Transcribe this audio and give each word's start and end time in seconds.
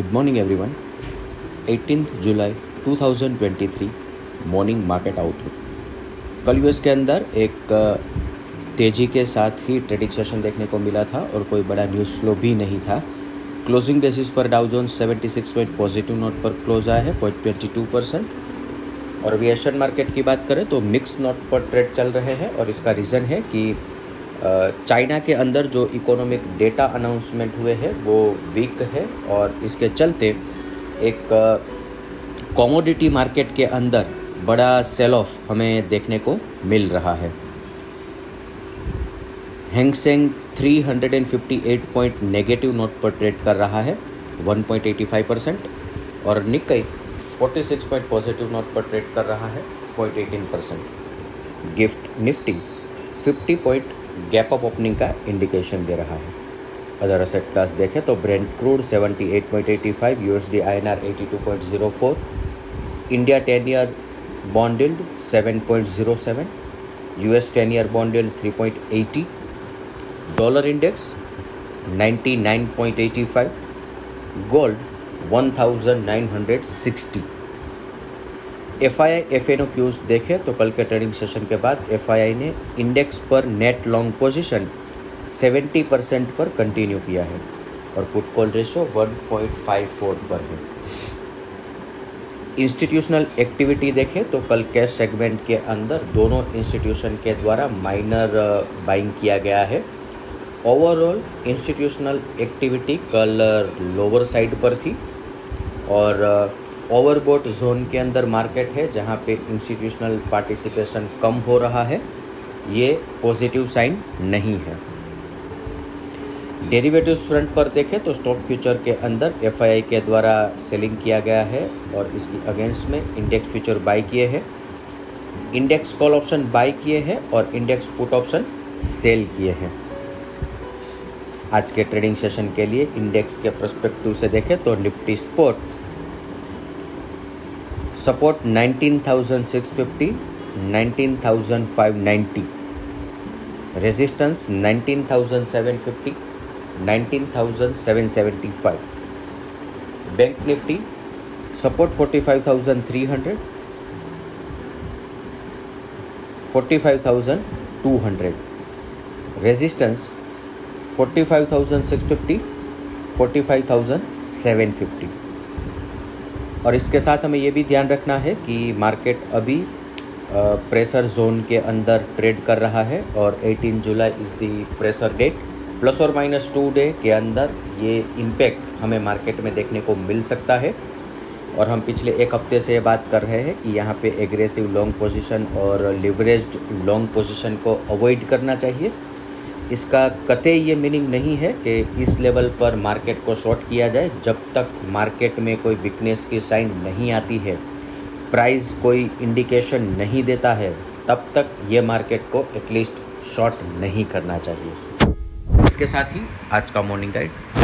Good 0.00 0.12
morning 0.12 0.36
everyone 0.38 0.70
18 1.70 2.04
जुलाई 2.22 2.52
2023 2.86 3.88
morning 4.46 4.84
market 4.84 5.18
outlook 5.18 6.46
कल 6.46 6.58
US 6.58 6.80
के 6.80 6.90
अंदर 6.90 7.24
एक 7.36 7.72
तेज़ी 8.78 9.06
के 9.06 9.24
साथ 9.26 9.58
ही 9.68 9.78
ट्रेडिंग 9.80 10.10
सेशन 10.10 10.42
देखने 10.42 10.66
को 10.66 10.78
मिला 10.78 11.02
था 11.04 11.20
और 11.34 11.42
कोई 11.42 11.62
बड़ा 11.62 11.84
न्यूज़ 11.84 12.14
फ्लो 12.20 12.34
भी 12.34 12.54
नहीं 12.54 12.78
था। 12.80 12.98
क्लोजिंग 13.66 14.00
बेसिस 14.00 14.30
पर 14.30 14.48
Dow 14.48 14.66
Jones 14.66 14.88
76 14.88 15.52
point 15.54 15.76
positive 15.76 16.16
note 16.16 16.42
पर 16.42 16.52
क्लोज 16.64 16.88
आया 16.88 17.02
है 17.02 17.18
पॉइंट 17.20 17.42
ट्वेंटी 17.42 17.68
टू 17.74 17.84
परसेंट 17.92 19.24
और 19.24 19.32
अभी 19.32 19.48
एशियन 19.48 19.76
मार्केट 19.78 20.14
की 20.14 20.22
बात 20.22 20.46
करें 20.48 20.64
तो 20.66 20.80
मिक्स 20.88 21.16
नोट 21.20 21.48
पर 21.50 21.68
ट्रेड 21.70 21.92
चल 21.92 22.12
रहे 22.12 22.34
हैं 22.34 22.54
और 22.56 22.70
इसका 22.70 22.92
रीज़न 22.92 23.32
है 23.32 23.40
कि 23.52 23.70
चाइना 24.42 25.18
के 25.18 25.32
अंदर 25.34 25.66
जो 25.66 25.86
इकोनॉमिक 25.94 26.42
डेटा 26.58 26.84
अनाउंसमेंट 26.94 27.56
हुए 27.58 27.72
हैं, 27.74 27.92
वो 28.04 28.36
वीक 28.54 28.82
है 28.92 29.04
और 29.30 29.54
इसके 29.64 29.88
चलते 29.88 30.34
एक 31.02 31.28
कॉमोडिटी 32.56 33.08
मार्केट 33.08 33.54
के 33.56 33.64
अंदर 33.78 34.06
बड़ा 34.44 34.70
सेल 34.88 35.14
ऑफ़ 35.14 35.36
हमें 35.50 35.88
देखने 35.88 36.18
को 36.18 36.36
मिल 36.64 36.88
रहा 36.88 37.14
है। 37.14 37.32
Hang Seng 39.72 40.30
358 40.56 41.84
point 41.94 42.22
negative 42.22 42.74
note 42.76 43.00
पर 43.02 43.10
ट्रेड 43.10 43.42
कर 43.44 43.56
रहा 43.56 43.80
है 43.82 43.98
1.85 44.46 45.22
परसेंट 45.24 45.68
और 46.26 46.42
निकई 46.46 46.82
46 47.42 47.84
पॉइंट 47.84 48.08
पॉजिटिव 48.08 48.52
नोट 48.52 48.74
पर 48.74 48.82
ट्रेड 48.82 49.14
कर 49.14 49.24
रहा 49.24 49.48
है 49.48 49.64
0.18 49.98 50.50
percent 50.52 51.76
GIFT 51.76 52.20
Nifty 52.20 52.60
50 53.28 53.56
point 53.64 53.92
gap 54.32 54.52
up 54.54 54.64
opening 54.64 54.96
का 54.96 55.14
इंडिकेशन 55.28 55.84
दे 55.86 55.96
रहा 55.96 56.14
है। 56.14 56.32
अदर 57.02 57.20
असेट 57.20 57.42
क्लास 57.52 57.70
देखें 57.78 58.02
तो 58.06 58.14
Brent 58.22 58.46
crude 58.58 58.80
78.85 58.84 60.22
USD 60.26 60.60
INR 60.60 60.98
82.04 61.10 62.14
India 63.12 63.38
ten 63.46 63.68
year 63.68 63.94
bond yield 64.54 64.98
7.07 65.32 66.44
US 67.24 67.52
ten 67.54 67.72
year 67.72 67.88
bond yield 67.92 68.30
3.80 68.44 69.24
dollar 70.38 70.66
index 70.66 71.12
99.85 71.98 73.48
gold 74.50 74.76
1960 75.32 77.39
F 78.82 79.00
I 79.02 79.12
I 79.12 79.22
F 79.32 79.50
एन 79.52 79.64
क्यूज 79.74 79.98
देखें 80.08 80.38
तो 80.44 80.52
कल 80.52 80.70
के 80.70 80.84
ट्रेडिंग 80.84 81.12
सेशन 81.12 81.44
के 81.46 81.56
बाद 81.64 81.84
एफ़ 81.92 82.10
आई 82.12 82.20
आई 82.20 82.34
ने 82.34 82.52
इंडेक्स 82.78 83.18
पर 83.30 83.44
नेट 83.46 83.86
लॉन्ग 83.86 84.12
पोजीशन 84.20 84.66
70 85.32 85.82
परसेंट 85.90 86.28
पर 86.36 86.48
कंटिन्यू 86.58 86.98
किया 86.98 87.24
है 87.24 87.40
और 87.96 88.04
पुट 88.12 88.34
कॉल 88.34 88.50
रेशो 88.50 88.84
1.54 88.96 90.14
पर 90.30 90.40
है। 90.50 90.58
इंस्टीट्यूशनल 92.58 93.26
एक्टिविटी 93.38 93.90
देखें 93.92 94.22
तो 94.30 94.40
कल 94.48 94.62
कैश 94.72 94.90
सेगमेंट 94.90 95.46
के 95.46 95.56
अंदर 95.74 96.02
दोनों 96.14 96.42
इंस्टीट्यूशन 96.54 97.18
के 97.24 97.34
द्वारा 97.34 97.68
माइनर 97.82 98.36
बाइंग 98.86 99.10
किया 99.20 99.38
गया 99.38 99.62
है। 99.64 99.84
ओवरऑल 100.66 101.22
इंस्टीट्यूशनल 101.46 102.20
एक्टिविटी 102.40 102.96
कल 103.12 103.38
लोअर 103.96 104.24
साइड 104.24 104.54
पर 104.62 104.76
थी 104.76 104.96
और 105.90 106.24
ओवरबोट 106.92 107.46
जोन 107.48 107.84
के 107.90 107.98
अंदर 107.98 108.26
मार्केट 108.26 108.70
है, 108.72 108.90
जहाँ 108.92 109.16
पे 109.26 109.38
इंस्टीट्यूशनल 109.50 110.18
पार्टिसिपेशन 110.30 111.08
कम 111.22 111.34
हो 111.46 111.58
रहा 111.58 111.82
है। 111.84 112.00
ये 112.70 112.92
पॉजिटिव 113.22 113.66
साइन 113.66 113.98
नहीं 114.22 114.56
है। 114.58 114.78
डेरिवेटिव्स 116.70 117.20
फ्रंट 117.26 117.54
पर 117.54 117.68
देखें 117.74 117.98
तो 118.00 118.12
स्टॉक 118.12 118.38
फ्यूचर 118.46 118.80
के 118.84 118.92
अंदर 119.02 119.34
एफआईआई 119.44 119.82
के 119.82 120.00
द्वारा 120.00 120.34
सेलिंग 120.60 120.96
किया 120.96 121.20
गया 121.20 121.42
है 121.44 121.62
और 121.96 122.10
इसकी 122.16 122.46
अगेंस्ट 122.48 122.88
में 122.90 123.16
इंडेक्स 123.16 123.46
फ्यूचर 123.52 123.78
बाई 123.80 124.02
किए 124.02 124.26
हैं। 124.26 124.44
इंडेक्स 125.54 125.92
कॉल 125.92 126.14
ऑप्शन 126.14 126.50
बाई 126.52 126.72
किए 126.74 126.98
हैं 127.02 127.18
और 127.30 127.50
इंडेक्स 127.54 127.86
पुट 127.98 128.12
ऑप्शन 128.14 128.44
सेल 128.92 129.24
किए 129.36 129.52
हैं। 129.52 129.72
आज 131.52 131.70
के 131.70 131.84
ट्रेडिंग 131.84 132.16
सेशन 132.16 132.52
के 132.56 132.66
लिए 132.66 132.88
इंडेक्स 132.96 133.36
के 133.42 133.50
प्रोस्पेक्टिव 133.50 134.14
से 134.14 134.28
देखें 134.28 134.56
तो 134.64 134.74
Nifty 134.76 135.16
support 135.16 135.56
support 138.04 138.44
19650 138.44 140.14
19590 140.74 142.44
resistance 143.84 144.44
19750 144.48 146.14
19775 146.90 148.78
bank 150.20 150.36
nifty 150.50 150.76
support 151.62 151.90
45300 152.00 153.34
45200 156.52 158.34
resistance 159.48 160.00
45650 160.96 162.38
45750 163.18 165.29
और 166.66 166.74
इसके 166.74 167.00
साथ 167.00 167.24
हमें 167.24 167.38
ये 167.38 167.50
भी 167.50 167.64
ध्यान 167.64 167.88
रखना 167.88 168.16
है 168.18 168.34
कि 168.36 168.56
मार्केट 168.78 169.22
अभी 169.34 169.56
प्रेशर 170.32 171.06
जोन 171.08 171.40
के 171.42 171.56
अंदर 171.56 172.04
ट्रेड 172.16 172.44
कर 172.44 172.58
रहा 172.58 172.82
है 172.84 173.02
और 173.18 173.40
18 173.44 173.80
जुलाई 173.82 174.10
is 174.10 174.34
the 174.40 174.48
pressure 174.78 175.16
date. 175.16 175.34
Plus 175.80 176.00
और 176.00 176.14
माइनस 176.14 176.50
टू 176.54 176.70
डे 176.70 176.88
के 177.02 177.10
अंदर 177.10 177.50
ये 177.80 177.96
इम्पैक्ट 178.18 178.80
हमें 178.80 178.98
मार्केट 179.00 179.40
में 179.40 179.54
देखने 179.54 179.80
को 179.80 179.94
मिल 179.98 180.22
सकता 180.22 180.56
है। 180.56 180.74
और 181.58 181.68
हम 181.68 181.80
पिछले 181.80 182.12
एक 182.22 182.34
हफ़्ते 182.34 182.60
से 182.60 182.72
ये 182.72 182.80
बात 182.80 183.06
कर 183.12 183.22
रहे 183.22 183.40
हैं 183.42 183.54
कि 183.62 183.70
यहाँ 183.76 183.94
पे 184.02 184.08
एग्रेसिव 184.22 184.70
लॉन्ग 184.72 184.94
पोजीशन 184.98 185.46
और 185.58 185.82
लिवरेज्ड 185.94 186.58
लॉन्ग 186.86 187.08
पोजीशन 187.14 187.56
को 187.64 187.74
अवॉइड 187.90 188.26
करना 188.28 188.54
चाहिए। 188.56 188.92
इसका 189.72 190.08
कतई 190.28 190.52
ये 190.52 190.74
मीनिंग 190.74 191.08
नहीं 191.08 191.36
है 191.36 191.52
कि 191.64 191.78
इस 192.02 192.18
लेवल 192.20 192.48
पर 192.60 192.76
मार्केट 192.76 193.24
को 193.26 193.34
शॉर्ट 193.34 193.68
किया 193.68 193.88
जाए, 193.88 194.10
जब 194.24 194.42
तक 194.54 194.70
मार्केट 194.88 195.38
में 195.38 195.56
कोई 195.62 195.74
वीकनेस 195.74 196.26
की 196.30 196.40
साइन 196.40 196.72
नहीं 196.84 197.12
आती 197.12 197.38
है 197.38 197.56
प्राइस 198.30 198.70
कोई 198.82 199.10
इंडिकेशन 199.22 199.82
नहीं 199.98 200.22
देता 200.24 200.52
है, 200.54 200.74
तब 201.08 201.26
तक 201.34 201.56
ये 201.68 201.80
मार्केट 201.82 202.30
को 202.32 202.46
एटलीस्ट 202.56 203.02
शॉर्ट 203.26 203.54
नहीं 203.80 204.04
करना 204.04 204.38
चाहिए। 204.38 205.64
इसके 205.66 205.86
साथ 205.86 206.14
ही 206.14 206.20
आज 206.52 206.70
का 206.70 206.82
मॉर्निंग 206.82 207.12
गाइड 207.12 207.59